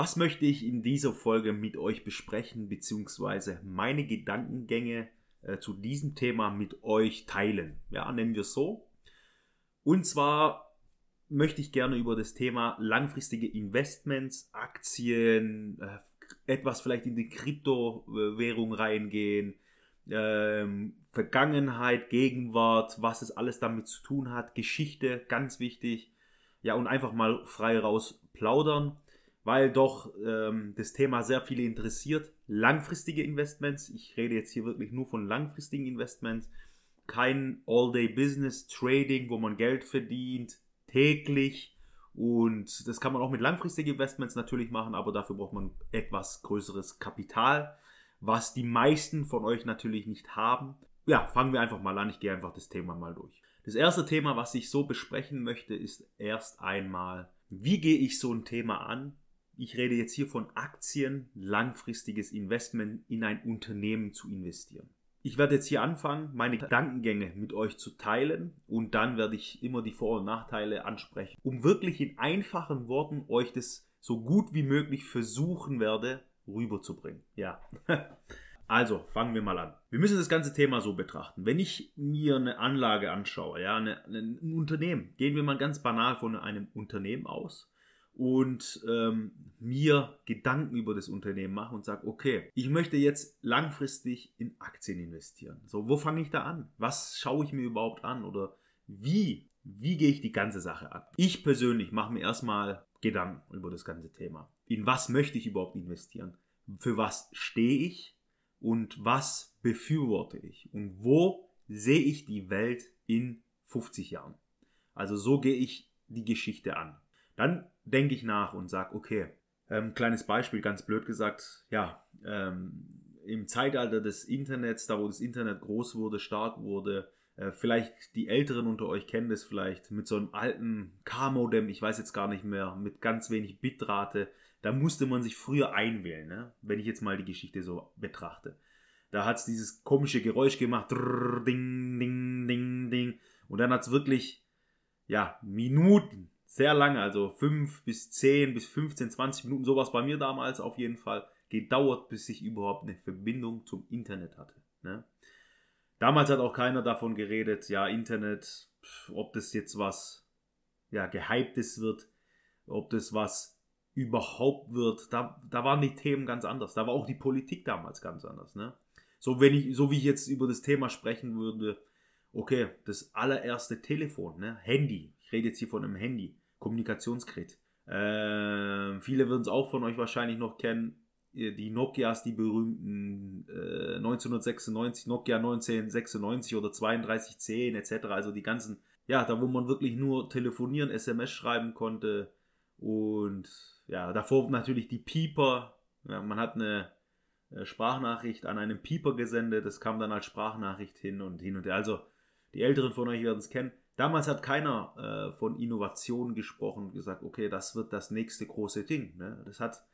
[0.00, 5.08] Was möchte ich in dieser Folge mit euch besprechen, beziehungsweise meine Gedankengänge
[5.42, 7.76] äh, zu diesem Thema mit euch teilen?
[7.90, 8.88] Ja, nennen wir es so.
[9.84, 10.74] Und zwar
[11.28, 15.98] möchte ich gerne über das Thema langfristige Investments, Aktien, äh,
[16.50, 19.52] etwas vielleicht in die Kryptowährung reingehen,
[20.08, 26.10] ähm, Vergangenheit, Gegenwart, was es alles damit zu tun hat, Geschichte, ganz wichtig.
[26.62, 28.96] Ja, und einfach mal frei raus plaudern,
[29.44, 32.32] weil doch ähm, das Thema sehr viele interessiert.
[32.46, 36.50] Langfristige Investments, ich rede jetzt hier wirklich nur von langfristigen Investments,
[37.06, 41.76] kein All-Day-Business-Trading, wo man Geld verdient, täglich,
[42.14, 46.42] und das kann man auch mit langfristigen Investments natürlich machen, aber dafür braucht man etwas
[46.42, 47.76] größeres Kapital,
[48.20, 50.74] was die meisten von euch natürlich nicht haben.
[51.06, 52.10] Ja, fangen wir einfach mal an.
[52.10, 53.40] Ich gehe einfach das Thema mal durch.
[53.64, 58.32] Das erste Thema, was ich so besprechen möchte, ist erst einmal, wie gehe ich so
[58.32, 59.16] ein Thema an?
[59.60, 64.88] Ich rede jetzt hier von Aktien, langfristiges Investment in ein Unternehmen zu investieren.
[65.20, 69.62] Ich werde jetzt hier anfangen, meine Gedankengänge mit euch zu teilen und dann werde ich
[69.62, 74.54] immer die Vor- und Nachteile ansprechen, um wirklich in einfachen Worten euch das so gut
[74.54, 77.22] wie möglich versuchen werde rüberzubringen.
[77.36, 77.60] Ja.
[78.66, 79.74] Also, fangen wir mal an.
[79.90, 81.44] Wir müssen das ganze Thema so betrachten.
[81.44, 86.14] Wenn ich mir eine Anlage anschaue, ja, eine, ein Unternehmen, gehen wir mal ganz banal
[86.14, 87.68] von einem Unternehmen aus
[88.14, 94.32] und ähm, mir Gedanken über das Unternehmen mache und sage, okay, ich möchte jetzt langfristig
[94.38, 95.60] in Aktien investieren.
[95.66, 96.68] So, wo fange ich da an?
[96.78, 98.24] Was schaue ich mir überhaupt an?
[98.24, 98.56] Oder
[98.86, 101.02] wie, wie gehe ich die ganze Sache an?
[101.16, 104.50] Ich persönlich mache mir erstmal Gedanken über das ganze Thema.
[104.66, 106.36] In was möchte ich überhaupt investieren?
[106.78, 108.16] Für was stehe ich?
[108.60, 110.68] Und was befürworte ich?
[110.72, 114.34] Und wo sehe ich die Welt in 50 Jahren?
[114.94, 116.96] Also so gehe ich die Geschichte an.
[117.40, 119.28] Dann denke ich nach und sage, okay,
[119.70, 122.84] ähm, kleines Beispiel, ganz blöd gesagt, ja, ähm,
[123.24, 128.28] im Zeitalter des Internets, da wo das Internet groß wurde, stark wurde, äh, vielleicht die
[128.28, 132.28] Älteren unter euch kennen das vielleicht, mit so einem alten K-Modem, ich weiß jetzt gar
[132.28, 134.28] nicht mehr, mit ganz wenig Bitrate,
[134.60, 136.52] da musste man sich früher einwählen, ne?
[136.60, 138.58] wenn ich jetzt mal die Geschichte so betrachte.
[139.12, 143.80] Da hat es dieses komische Geräusch gemacht, drrr, ding, ding, ding, ding, und dann hat
[143.80, 144.44] es wirklich,
[145.06, 150.18] ja, Minuten, sehr lange, also 5 bis 10 bis 15, 20 Minuten, sowas bei mir
[150.18, 154.54] damals auf jeden Fall, gedauert, bis ich überhaupt eine Verbindung zum Internet hatte.
[154.82, 155.04] Ne?
[156.00, 158.68] Damals hat auch keiner davon geredet, ja, Internet,
[159.12, 160.28] ob das jetzt was
[160.90, 162.08] ja, gehyptes wird,
[162.66, 163.56] ob das was
[163.94, 165.12] überhaupt wird.
[165.12, 166.74] Da, da waren die Themen ganz anders.
[166.74, 168.56] Da war auch die Politik damals ganz anders.
[168.56, 168.74] Ne?
[169.20, 171.80] So, wenn ich, so wie ich jetzt über das Thema sprechen würde,
[172.32, 174.56] okay, das allererste Telefon, ne?
[174.62, 175.14] Handy.
[175.20, 176.39] Ich rede jetzt hier von einem Handy.
[176.60, 177.58] Kommunikationsgerät.
[177.86, 180.96] Äh, viele würden es auch von euch wahrscheinlich noch kennen.
[181.32, 188.06] Die Nokias, die berühmten äh, 1996, Nokia 1996 oder 3210 etc.
[188.06, 192.32] Also die ganzen, ja, da wo man wirklich nur telefonieren, SMS schreiben konnte.
[192.78, 193.48] Und
[193.86, 195.76] ja, davor natürlich die Pieper.
[196.08, 196.90] Ja, man hat eine
[197.50, 201.66] äh, Sprachnachricht an einen Pieper gesendet, das kam dann als Sprachnachricht hin und hin und
[201.66, 201.74] her.
[201.74, 202.00] Also
[202.54, 203.72] die Älteren von euch werden es kennen.
[204.00, 208.84] Damals hat keiner äh, von Innovation gesprochen und gesagt, okay, das wird das nächste große
[208.84, 209.14] Ding.
[209.18, 209.42] Ne?
[209.44, 209.84] Das, hat,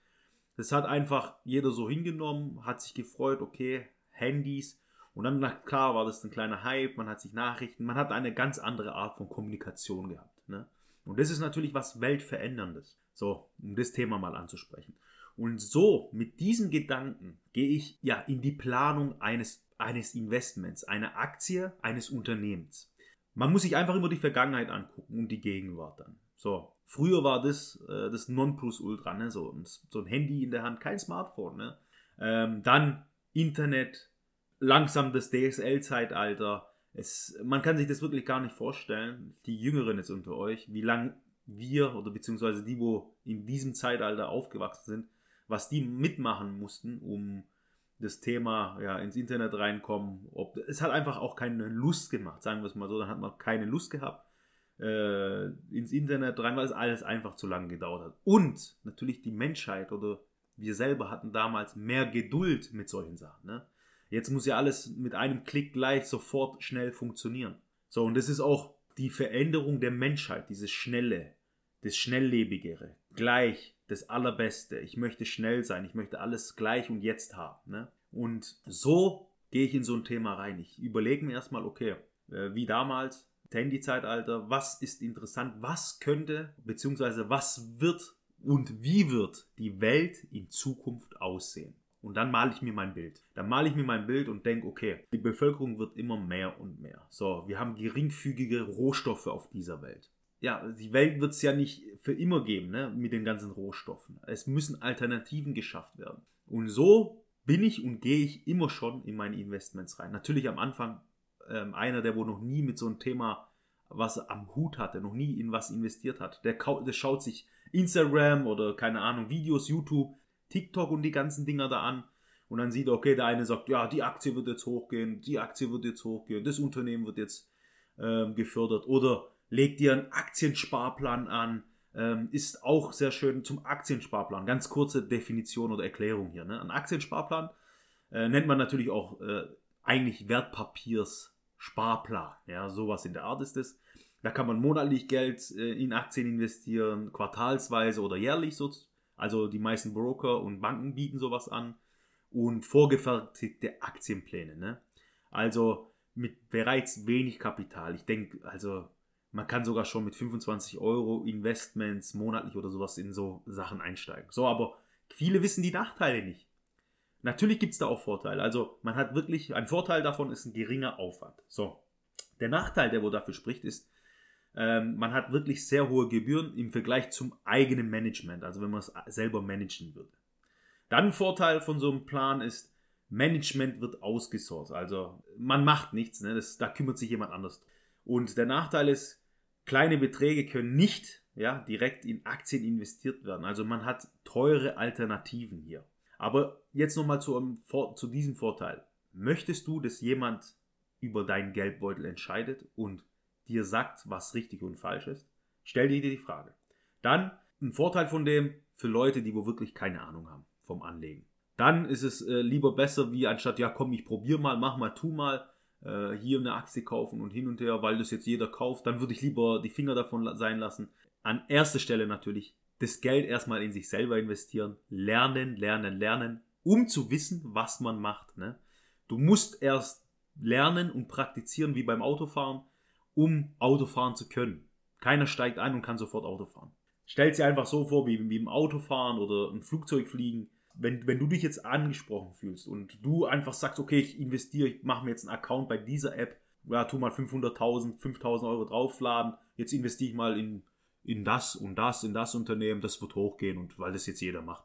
[0.57, 4.81] das hat einfach jeder so hingenommen, hat sich gefreut, okay, Handys.
[5.13, 8.13] Und dann, na klar, war das ein kleiner Hype, man hat sich Nachrichten, man hat
[8.13, 10.49] eine ganz andere Art von Kommunikation gehabt.
[10.49, 10.69] Ne?
[11.05, 12.97] Und das ist natürlich was Weltveränderndes.
[13.13, 14.95] So, um das Thema mal anzusprechen.
[15.37, 21.17] Und so, mit diesen Gedanken, gehe ich ja in die Planung eines, eines Investments, einer
[21.17, 22.93] Aktie, eines Unternehmens.
[23.37, 26.17] Man muss sich einfach immer die Vergangenheit angucken und die Gegenwart dann.
[26.37, 29.31] So, früher war das äh, das Nonplusultra, ne?
[29.31, 29.55] so,
[29.91, 31.57] so ein Handy in der Hand, kein Smartphone.
[31.59, 31.79] Ne?
[32.19, 33.05] Ähm, dann
[33.35, 34.11] Internet,
[34.59, 36.67] langsam das DSL-Zeitalter.
[37.45, 41.15] man kann sich das wirklich gar nicht vorstellen, die Jüngeren jetzt unter euch, wie lang
[41.45, 45.09] wir oder beziehungsweise die, wo in diesem Zeitalter aufgewachsen sind,
[45.47, 47.45] was die mitmachen mussten, um
[47.99, 50.29] das Thema ja, ins Internet reinkommen.
[50.33, 52.99] Ob, es hat einfach auch keine Lust gemacht, sagen wir es mal so.
[52.99, 54.27] Dann hat man keine Lust gehabt.
[54.79, 58.15] äh, ins Internet rein, weil es alles einfach zu lange gedauert hat.
[58.25, 60.21] Und natürlich die Menschheit oder
[60.57, 63.47] wir selber hatten damals mehr Geduld mit solchen Sachen.
[63.47, 63.67] Ne?
[64.11, 67.57] Jetzt muss ja alles mit einem Klick gleich sofort schnell funktionieren.
[67.89, 71.35] So, und das ist auch die Veränderung der Menschheit, dieses Schnelle,
[71.83, 74.79] das Schnelllebigere, gleich, das Allerbeste.
[74.79, 77.71] Ich möchte schnell sein, ich möchte alles gleich und jetzt haben.
[77.71, 77.89] Ne?
[78.13, 80.59] Und so gehe ich in so ein Thema rein.
[80.59, 81.97] Ich überlege mir erstmal, okay,
[82.31, 89.49] äh, wie damals, Handy-Zeitalter, was ist interessant, was könnte, beziehungsweise was wird und wie wird
[89.57, 91.75] die Welt in Zukunft aussehen.
[92.03, 93.23] Und dann male ich mir mein Bild.
[93.35, 96.81] Dann male ich mir mein Bild und denke, okay, die Bevölkerung wird immer mehr und
[96.81, 97.07] mehr.
[97.11, 100.11] So, wir haben geringfügige Rohstoffe auf dieser Welt.
[100.47, 104.21] Ja, die Welt wird es ja nicht für immer geben, ne, mit den ganzen Rohstoffen.
[104.29, 106.23] Es müssen Alternativen geschafft werden.
[106.47, 110.13] Und so bin ich und gehe ich immer schon in meine Investments rein.
[110.13, 111.01] Natürlich am Anfang
[111.51, 113.49] ähm, einer, der wo noch nie mit so einem Thema
[113.89, 118.47] was am Hut hatte, noch nie in was investiert hat, der, der schaut sich Instagram
[118.47, 120.17] oder keine Ahnung, Videos, YouTube,
[120.49, 122.05] TikTok und die ganzen Dinger da an
[122.47, 125.41] und dann sieht er, okay, der eine sagt, ja, die Aktie wird jetzt hochgehen, die
[125.41, 127.51] Aktie wird jetzt hochgehen, das Unternehmen wird jetzt
[127.99, 131.65] ähm, gefördert oder legt dir einen Aktiensparplan an,
[131.95, 134.47] ähm, ist auch sehr schön zum Aktiensparplan.
[134.47, 136.45] Ganz kurze Definition oder Erklärung hier.
[136.45, 136.61] Ne?
[136.61, 137.51] Ein Aktiensparplan
[138.13, 139.45] äh, nennt man natürlich auch äh,
[139.83, 142.33] eigentlich Wertpapierssparplan.
[142.47, 143.81] Ja, sowas in der Art ist es.
[144.23, 148.57] Da kann man monatlich Geld äh, in Aktien investieren, quartalsweise oder jährlich.
[148.57, 148.73] So,
[149.17, 151.75] also die meisten Broker und Banken bieten sowas an.
[152.31, 154.57] Und vorgefertigte Aktienpläne.
[154.57, 154.81] Ne?
[155.31, 157.95] Also mit bereits wenig Kapital.
[157.95, 158.89] Ich denke, also
[159.37, 164.31] man kann sogar schon mit 25 Euro Investments monatlich oder sowas in so Sachen einsteigen.
[164.31, 164.79] So, aber
[165.11, 166.47] viele wissen die Nachteile nicht.
[167.21, 168.43] Natürlich gibt es da auch Vorteile.
[168.43, 171.35] Also man hat wirklich, ein Vorteil davon ist ein geringer Aufwand.
[171.49, 171.79] So,
[172.41, 173.87] der Nachteil, der wo dafür spricht, ist,
[174.57, 178.81] ähm, man hat wirklich sehr hohe Gebühren im Vergleich zum eigenen Management, also wenn man
[178.81, 180.09] es selber managen würde.
[180.89, 182.73] Dann ein Vorteil von so einem Plan ist,
[183.11, 184.75] Management wird ausgesourced.
[184.75, 186.35] Also man macht nichts, ne?
[186.35, 187.61] das, da kümmert sich jemand anders.
[188.07, 189.21] Und der Nachteil ist,
[189.67, 193.45] kleine Beträge können nicht ja, direkt in Aktien investiert werden.
[193.45, 195.85] Also man hat teure Alternativen hier.
[196.19, 197.59] Aber jetzt nochmal zu,
[197.95, 198.83] zu diesem Vorteil.
[199.13, 200.57] Möchtest du, dass jemand
[201.01, 203.05] über deinen Geldbeutel entscheidet und
[203.49, 205.29] dir sagt, was richtig und falsch ist?
[205.63, 206.55] Stell dir die Frage.
[207.03, 211.27] Dann ein Vorteil von dem für Leute, die wo wirklich keine Ahnung haben vom Anlegen.
[211.57, 214.91] Dann ist es äh, lieber besser, wie anstatt, ja komm, ich probiere mal, mach mal,
[214.91, 215.49] tu mal,
[215.83, 219.01] äh, hier eine Aktie kaufen und hin und her, weil das jetzt jeder kauft, dann
[219.01, 220.89] würde ich lieber die Finger davon sein lassen.
[221.23, 226.89] An erster Stelle natürlich das Geld erstmal in sich selber investieren, lernen, lernen, lernen, um
[226.89, 228.37] zu wissen, was man macht.
[228.37, 228.59] Ne?
[229.09, 230.07] Du musst erst
[230.41, 232.63] lernen und praktizieren wie beim Autofahren
[233.17, 234.69] um Autofahren zu können.
[235.01, 236.71] Keiner steigt ein und kann sofort Auto fahren.
[237.07, 240.51] Stell dir einfach so vor, wie, wie im Autofahren oder ein Flugzeug fliegen.
[240.79, 244.83] Wenn, wenn du dich jetzt angesprochen fühlst und du einfach sagst, okay, ich investiere, ich
[244.83, 246.39] mache mir jetzt einen Account bei dieser App,
[246.69, 250.63] ja, tu mal 500.000, 5.000 Euro draufladen, jetzt investiere ich mal in,
[251.05, 254.43] in das und das, in das Unternehmen, das wird hochgehen und weil das jetzt jeder
[254.43, 254.65] macht.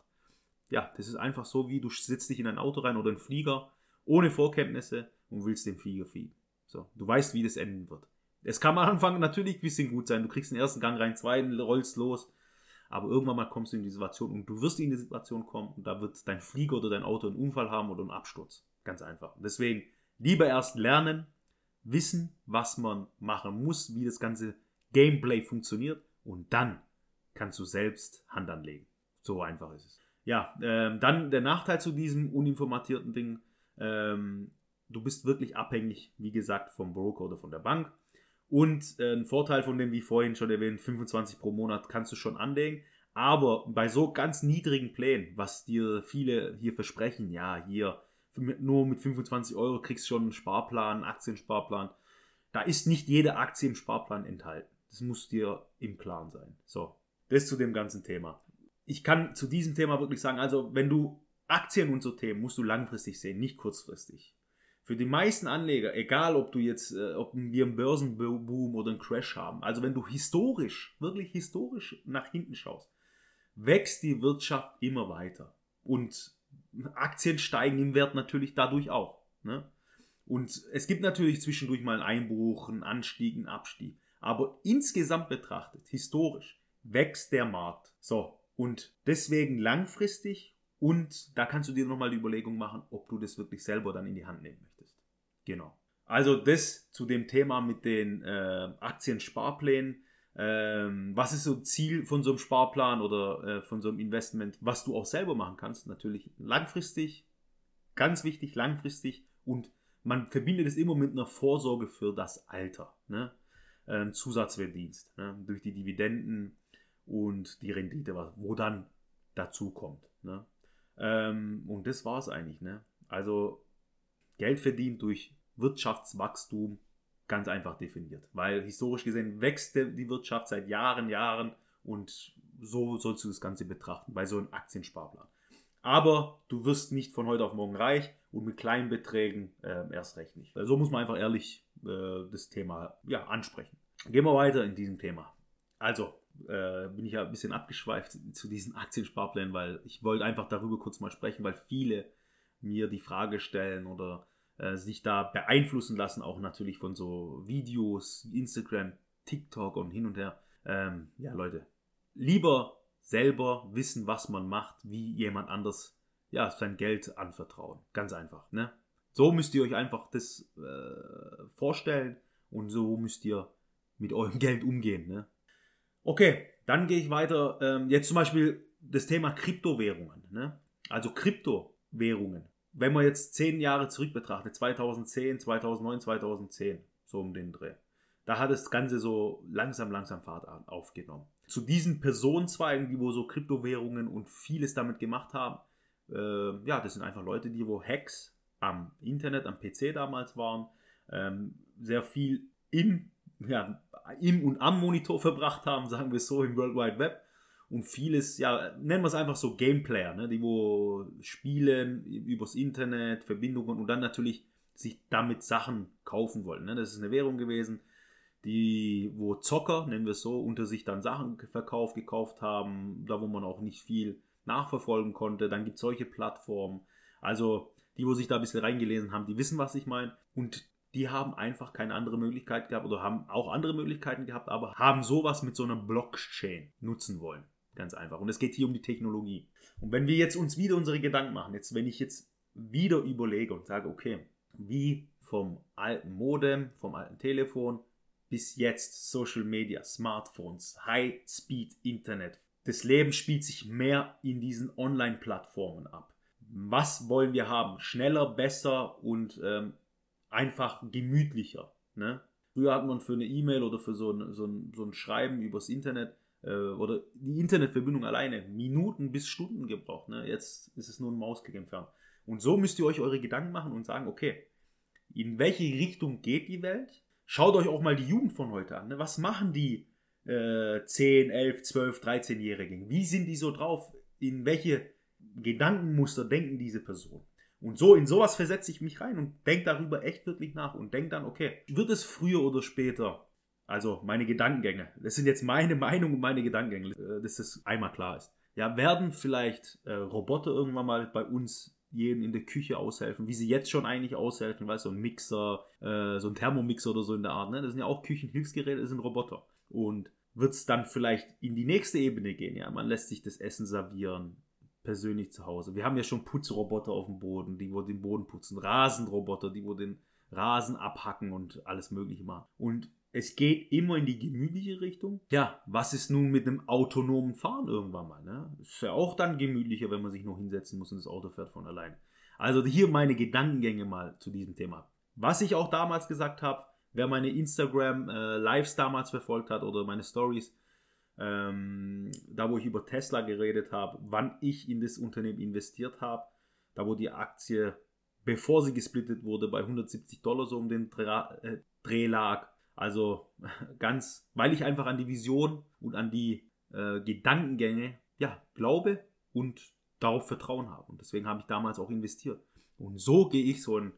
[0.70, 3.20] Ja, das ist einfach so, wie du sitzt dich in ein Auto rein oder einen
[3.20, 3.72] Flieger
[4.06, 6.34] ohne Vorkenntnisse und willst den Flieger fliegen.
[6.66, 8.08] So, du weißt, wie das enden wird.
[8.44, 10.24] Es kann am Anfang natürlich ein bisschen gut sein.
[10.24, 12.32] Du kriegst den ersten Gang rein, zweiten, rollst los.
[12.92, 15.74] Aber irgendwann mal kommst du in die Situation und du wirst in die Situation kommen
[15.76, 18.66] und da wird dein Flieger oder dein Auto einen Unfall haben oder einen Absturz.
[18.84, 19.34] Ganz einfach.
[19.40, 19.84] Deswegen
[20.20, 21.26] lieber erst lernen,
[21.84, 24.56] wissen, was man machen muss, wie das ganze
[24.94, 26.82] Gameplay funktioniert und dann
[27.34, 28.86] kannst du selbst Hand anlegen.
[29.22, 30.00] So einfach ist es.
[30.24, 33.40] Ja, ähm, dann der Nachteil zu diesem uninformatierten Ding.
[33.78, 34.52] Ähm,
[34.90, 37.92] du bist wirklich abhängig, wie gesagt, vom Broker oder von der Bank.
[38.52, 42.18] Und äh, ein Vorteil von dem, wie vorhin schon erwähnt, 25 pro Monat kannst du
[42.18, 42.84] schon anlegen.
[43.14, 48.02] Aber bei so ganz niedrigen Plänen, was dir viele hier versprechen, ja, hier
[48.36, 51.90] nur mit 25 Euro kriegst du schon einen Sparplan, einen Aktiensparplan.
[52.52, 54.70] Da ist nicht jede Aktie im Sparplan enthalten.
[54.90, 56.58] Das muss dir im Klaren sein.
[56.66, 56.98] So,
[57.30, 58.44] das zu dem ganzen Thema.
[58.86, 62.58] Ich kann zu diesem Thema wirklich sagen, also wenn du Aktien und so Themen musst
[62.58, 64.36] du langfristig sehen, nicht kurzfristig.
[64.92, 69.00] Für die meisten Anleger, egal ob du jetzt, äh, ob wir einen Börsenboom oder einen
[69.00, 72.92] Crash haben, also wenn du historisch, wirklich historisch nach hinten schaust,
[73.56, 75.56] wächst die Wirtschaft immer weiter.
[75.86, 76.36] Und
[76.96, 79.22] Aktien steigen im Wert natürlich dadurch auch.
[79.44, 79.64] Ne?
[80.26, 83.98] Und es gibt natürlich zwischendurch mal einen Einbruch, einen Anstieg, einen Abstieg.
[84.20, 87.94] Aber insgesamt betrachtet, historisch, wächst der Markt.
[88.02, 93.20] So, und deswegen langfristig und da kannst du dir nochmal die Überlegung machen, ob du
[93.20, 94.71] das wirklich selber dann in die Hand nehmen möchtest.
[95.46, 95.78] Genau.
[96.06, 100.04] Also das zu dem Thema mit den äh, Aktiensparplänen.
[100.36, 104.58] Ähm, was ist so Ziel von so einem Sparplan oder äh, von so einem Investment,
[104.62, 105.88] was du auch selber machen kannst?
[105.88, 107.28] Natürlich langfristig,
[107.96, 109.70] ganz wichtig, langfristig und
[110.04, 112.96] man verbindet es immer mit einer Vorsorge für das Alter.
[113.08, 113.32] Ne?
[113.88, 115.38] Ähm, Zusatzverdienst ne?
[115.46, 116.58] durch die Dividenden
[117.06, 118.88] und die Rendite, wo dann
[119.36, 120.04] dazu kommt.
[120.24, 120.46] Ne?
[120.98, 122.62] Ähm, und das war es eigentlich.
[122.62, 122.84] Ne?
[123.08, 123.64] Also
[124.42, 126.80] Geld verdient durch Wirtschaftswachstum
[127.28, 128.28] ganz einfach definiert.
[128.34, 133.66] Weil historisch gesehen wächst die Wirtschaft seit Jahren, Jahren und so sollst du das Ganze
[133.66, 135.28] betrachten bei so einem Aktiensparplan.
[135.84, 140.18] Aber du wirst nicht von heute auf morgen reich und mit kleinen Beträgen äh, erst
[140.18, 140.54] recht nicht.
[140.56, 143.78] So muss man einfach ehrlich äh, das Thema ja, ansprechen.
[144.10, 145.32] Gehen wir weiter in diesem Thema.
[145.78, 146.16] Also,
[146.48, 150.80] äh, bin ich ja ein bisschen abgeschweift zu diesen Aktiensparplänen, weil ich wollte einfach darüber
[150.80, 152.06] kurz mal sprechen, weil viele
[152.62, 154.26] mir die Frage stellen oder
[154.62, 158.94] äh, sich da beeinflussen lassen, auch natürlich von so Videos, Instagram,
[159.26, 160.38] TikTok und hin und her.
[160.66, 161.66] Ähm, ja, Leute,
[162.14, 165.98] lieber selber wissen, was man macht, wie jemand anders
[166.30, 167.80] ja, sein Geld anvertrauen.
[167.94, 168.52] Ganz einfach.
[168.52, 168.72] Ne?
[169.14, 172.18] So müsst ihr euch einfach das äh, vorstellen
[172.52, 173.48] und so müsst ihr
[173.98, 175.08] mit eurem Geld umgehen.
[175.08, 175.26] Ne?
[176.04, 177.58] Okay, dann gehe ich weiter.
[177.62, 180.22] Ähm, jetzt zum Beispiel das Thema Kryptowährungen.
[180.30, 180.60] Ne?
[180.90, 182.51] Also Kryptowährungen.
[182.74, 187.74] Wenn man jetzt zehn Jahre zurück betrachtet, 2010, 2009, 2010, so um den Dreh,
[188.26, 191.26] da hat das Ganze so langsam, langsam Fahrt aufgenommen.
[191.48, 195.60] Zu diesen Personenzweigen, die wo so Kryptowährungen und vieles damit gemacht haben,
[196.10, 200.68] äh, ja, das sind einfach Leute, die wo Hacks am Internet, am PC damals waren,
[201.10, 203.12] ähm, sehr viel in
[203.48, 203.82] ja,
[204.20, 207.22] im und am Monitor verbracht haben, sagen wir es so, im World Wide Web.
[207.72, 213.24] Und vieles, ja, nennen wir es einfach so Gameplayer, ne, die wo spielen übers Internet,
[213.24, 216.66] Verbindungen und dann natürlich sich damit Sachen kaufen wollen.
[216.66, 216.76] Ne.
[216.76, 217.80] Das ist eine Währung gewesen,
[218.44, 223.22] die, wo Zocker, nennen wir es so, unter sich dann Sachen verkauft, gekauft haben, da
[223.22, 225.48] wo man auch nicht viel nachverfolgen konnte.
[225.48, 226.82] Dann gibt es solche Plattformen.
[227.22, 230.18] Also die, wo sich da ein bisschen reingelesen haben, die wissen, was ich meine.
[230.34, 234.74] Und die haben einfach keine andere Möglichkeit gehabt oder haben auch andere Möglichkeiten gehabt, aber
[234.76, 237.46] haben sowas mit so einer Blockchain nutzen wollen.
[237.76, 238.20] Ganz einfach.
[238.20, 239.48] Und es geht hier um die Technologie.
[239.80, 243.54] Und wenn wir jetzt uns wieder unsere Gedanken machen, jetzt wenn ich jetzt wieder überlege
[243.54, 247.80] und sage, okay, wie vom alten Modem, vom alten Telefon
[248.30, 252.40] bis jetzt Social Media, Smartphones, High-Speed Internet.
[252.64, 256.14] Das Leben spielt sich mehr in diesen Online-Plattformen ab.
[256.40, 257.80] Was wollen wir haben?
[257.80, 259.74] Schneller, besser und ähm,
[260.30, 261.72] einfach gemütlicher.
[261.96, 262.22] Ne?
[262.54, 265.42] Früher hat man für eine E-Mail oder für so ein, so, ein, so ein Schreiben
[265.42, 266.16] übers Internet
[266.50, 270.10] oder die Internetverbindung alleine Minuten bis Stunden gebraucht.
[270.10, 270.28] Ne?
[270.28, 271.88] Jetzt ist es nur ein Mausklick entfernt.
[272.26, 274.44] Und so müsst ihr euch eure Gedanken machen und sagen, okay,
[275.14, 277.04] in welche Richtung geht die Welt?
[277.26, 278.88] Schaut euch auch mal die Jugend von heute an.
[278.88, 279.00] Ne?
[279.00, 279.88] Was machen die
[280.26, 282.90] äh, 10, 11, 12, 13-Jährigen?
[282.90, 283.92] Wie sind die so drauf?
[284.20, 284.94] In welche
[285.36, 287.26] Gedankenmuster denken diese Personen?
[287.60, 290.94] Und so in sowas versetze ich mich rein und denke darüber echt wirklich nach und
[290.94, 293.28] denke dann, okay, wird es früher oder später,
[293.72, 297.92] also meine Gedankengänge, das sind jetzt meine Meinung und meine Gedankengänge, äh, dass das einmal
[297.92, 298.32] klar ist.
[298.56, 303.34] Ja, werden vielleicht äh, Roboter irgendwann mal bei uns jeden in der Küche aushelfen, wie
[303.34, 307.04] sie jetzt schon eigentlich aushelfen, weißt du, so ein Mixer, äh, so ein Thermomixer oder
[307.04, 307.62] so in der Art, ne?
[307.62, 309.46] Das sind ja auch Küchenhilfsgeräte, das sind Roboter.
[309.70, 313.38] Und wird es dann vielleicht in die nächste Ebene gehen, ja, man lässt sich das
[313.38, 314.38] Essen servieren,
[314.84, 315.76] persönlich zu Hause.
[315.76, 319.64] Wir haben ja schon Putzroboter auf dem Boden, die wo den Boden putzen, Rasenroboter, die
[319.64, 320.00] wo den
[320.32, 322.46] Rasen abhacken und alles Mögliche machen.
[322.58, 325.22] Und es geht immer in die gemütliche Richtung.
[325.32, 328.24] Ja, was ist nun mit einem autonomen Fahren irgendwann mal?
[328.24, 328.56] Ne?
[328.62, 331.52] Ist ja auch dann gemütlicher, wenn man sich nur hinsetzen muss und das Auto fährt
[331.52, 331.96] von allein.
[332.38, 334.90] Also hier meine Gedankengänge mal zu diesem Thema.
[335.16, 336.64] Was ich auch damals gesagt habe,
[336.94, 340.58] wer meine Instagram äh, Lives damals verfolgt hat oder meine Stories,
[341.20, 346.24] ähm, da wo ich über Tesla geredet habe, wann ich in das Unternehmen investiert habe,
[346.74, 347.76] da wo die Aktie,
[348.24, 351.06] bevor sie gesplittet wurde, bei 170 Dollar so um den Dreh,
[351.44, 352.48] äh, Dreh lag.
[352.82, 353.30] Also
[353.80, 359.62] ganz, weil ich einfach an die Vision und an die äh, Gedankengänge ja, glaube und
[360.00, 360.92] darauf Vertrauen habe.
[360.92, 362.44] Und deswegen habe ich damals auch investiert.
[362.80, 363.94] Und so gehe ich so ein,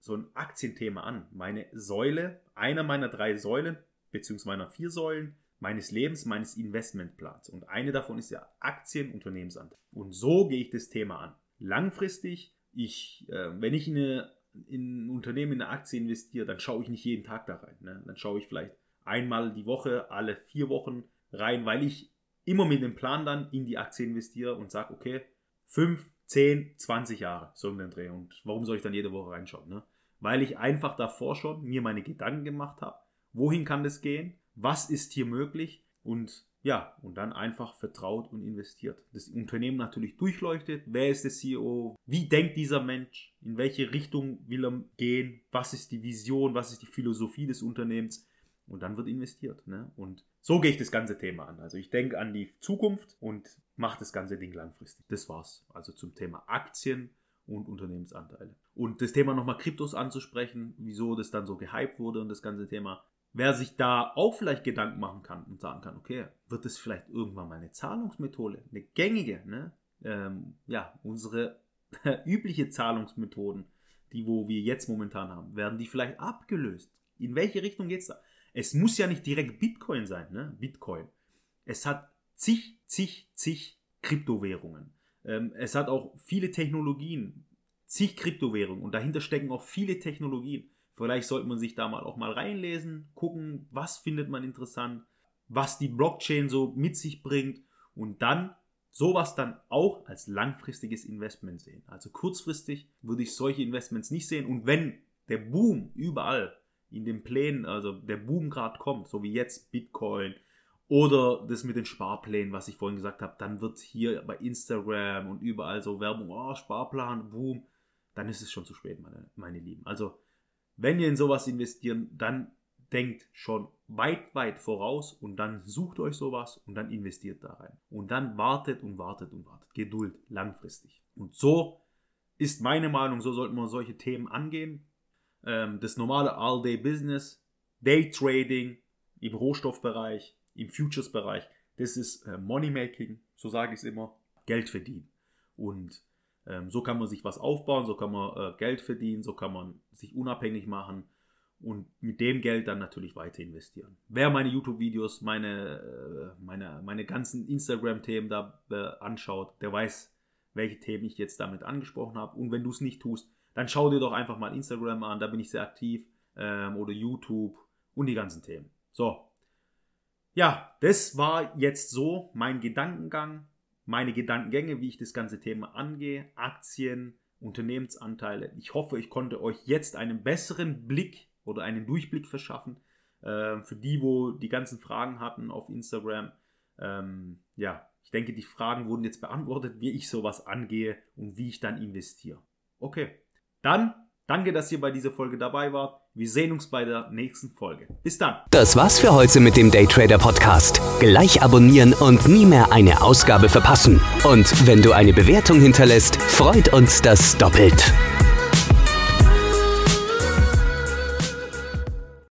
[0.00, 1.28] so ein Aktienthema an.
[1.30, 3.78] Meine Säule, einer meiner drei Säulen,
[4.10, 7.48] beziehungsweise meiner vier Säulen, meines Lebens, meines Investmentplans.
[7.48, 9.78] Und eine davon ist ja Aktienunternehmensanteil.
[9.92, 11.34] Und so gehe ich das Thema an.
[11.60, 14.32] Langfristig, ich, äh, wenn ich in, eine,
[14.68, 17.76] in ein Unternehmen, in eine Aktie investiere, dann schaue ich nicht jeden Tag da rein.
[17.80, 18.02] Ne?
[18.06, 18.72] Dann schaue ich vielleicht
[19.04, 22.12] einmal die Woche, alle vier Wochen rein, weil ich
[22.44, 25.22] immer mit dem Plan dann in die Aktie investiere und sage, okay,
[25.66, 28.08] 5, 10, 20 Jahre, so um den Dreh.
[28.08, 29.68] Und warum soll ich dann jede Woche reinschauen?
[29.68, 29.82] Ne?
[30.20, 32.98] weil ich einfach davor schon mir meine Gedanken gemacht habe,
[33.32, 38.42] wohin kann das gehen, was ist hier möglich und ja, und dann einfach vertraut und
[38.42, 39.00] investiert.
[39.12, 44.40] Das Unternehmen natürlich durchleuchtet, wer ist der CEO, wie denkt dieser Mensch, in welche Richtung
[44.48, 48.26] will er gehen, was ist die Vision, was ist die Philosophie des Unternehmens
[48.66, 49.64] und dann wird investiert.
[49.68, 49.92] Ne?
[49.94, 51.60] Und so gehe ich das ganze Thema an.
[51.60, 55.06] Also ich denke an die Zukunft und mache das ganze Ding langfristig.
[55.06, 55.64] Das war's.
[55.72, 57.10] Also zum Thema Aktien
[57.46, 58.56] und Unternehmensanteile.
[58.74, 62.66] Und das Thema nochmal Kryptos anzusprechen, wieso das dann so gehypt wurde und das ganze
[62.66, 63.04] Thema.
[63.36, 67.10] Wer sich da auch vielleicht Gedanken machen kann und sagen kann, okay, wird es vielleicht
[67.10, 69.72] irgendwann mal eine Zahlungsmethode, eine gängige, ne?
[70.02, 71.60] Ähm, ja, unsere
[72.24, 73.66] übliche Zahlungsmethoden,
[74.14, 76.90] die wo wir jetzt momentan haben, werden die vielleicht abgelöst?
[77.18, 78.18] In welche Richtung geht es da?
[78.54, 80.56] Es muss ja nicht direkt Bitcoin sein, ne?
[80.58, 81.06] Bitcoin.
[81.66, 84.94] Es hat zig, zig, zig Kryptowährungen.
[85.26, 87.44] Ähm, es hat auch viele Technologien,
[87.84, 90.70] zig Kryptowährungen und dahinter stecken auch viele Technologien.
[90.96, 95.04] Vielleicht sollte man sich da mal auch mal reinlesen, gucken, was findet man interessant,
[95.46, 97.60] was die Blockchain so mit sich bringt
[97.94, 98.54] und dann
[98.90, 101.82] sowas dann auch als langfristiges Investment sehen.
[101.86, 104.98] Also kurzfristig würde ich solche Investments nicht sehen und wenn
[105.28, 106.56] der Boom überall
[106.90, 110.34] in den Plänen, also der Boom gerade kommt, so wie jetzt Bitcoin,
[110.88, 115.28] oder das mit den Sparplänen, was ich vorhin gesagt habe, dann wird hier bei Instagram
[115.28, 117.66] und überall so Werbung, oh, Sparplan, boom,
[118.14, 119.84] dann ist es schon zu spät, meine, meine Lieben.
[119.84, 120.18] Also,
[120.76, 122.52] wenn ihr in sowas investieren, dann
[122.92, 127.76] denkt schon weit, weit voraus und dann sucht euch sowas und dann investiert da rein.
[127.90, 129.72] Und dann wartet und wartet und wartet.
[129.74, 131.02] Geduld, langfristig.
[131.14, 131.80] Und so
[132.38, 134.86] ist meine Meinung, so sollten wir solche Themen angehen.
[135.44, 137.42] Ähm, das normale All-Day-Business,
[137.80, 138.78] Day-Trading
[139.20, 144.16] im Rohstoffbereich, im Futures-Bereich, das ist äh, Money-Making, so sage ich es immer,
[144.46, 145.08] Geld verdienen.
[145.56, 146.02] Und
[146.68, 149.80] so kann man sich was aufbauen, so kann man äh, Geld verdienen, so kann man
[149.92, 151.04] sich unabhängig machen
[151.60, 153.96] und mit dem Geld dann natürlich weiter investieren.
[154.08, 160.14] Wer meine YouTube-Videos, meine, äh, meine, meine ganzen Instagram-Themen da äh, anschaut, der weiß,
[160.54, 162.36] welche Themen ich jetzt damit angesprochen habe.
[162.36, 165.26] Und wenn du es nicht tust, dann schau dir doch einfach mal Instagram an, da
[165.26, 167.56] bin ich sehr aktiv, ähm, oder YouTube
[167.94, 168.70] und die ganzen Themen.
[168.92, 169.26] So,
[170.34, 173.46] ja, das war jetzt so mein Gedankengang,
[173.86, 178.52] meine Gedankengänge, wie ich das ganze Thema angehe, Aktien, Unternehmensanteile.
[178.58, 182.78] Ich hoffe, ich konnte euch jetzt einen besseren Blick oder einen Durchblick verschaffen.
[183.22, 186.32] Äh, für die, wo die ganzen Fragen hatten auf Instagram.
[186.78, 191.48] Ähm, ja, ich denke, die Fragen wurden jetzt beantwortet, wie ich sowas angehe und wie
[191.48, 192.42] ich dann investiere.
[192.78, 193.20] Okay,
[193.62, 193.94] dann
[194.26, 196.00] danke, dass ihr bei dieser Folge dabei wart.
[196.14, 197.86] Wir sehen uns bei der nächsten Folge.
[198.02, 198.36] Bis dann.
[198.50, 200.80] Das war's für heute mit dem Daytrader Podcast.
[201.00, 204.00] Gleich abonnieren und nie mehr eine Ausgabe verpassen.
[204.24, 207.92] Und wenn du eine Bewertung hinterlässt, freut uns das doppelt.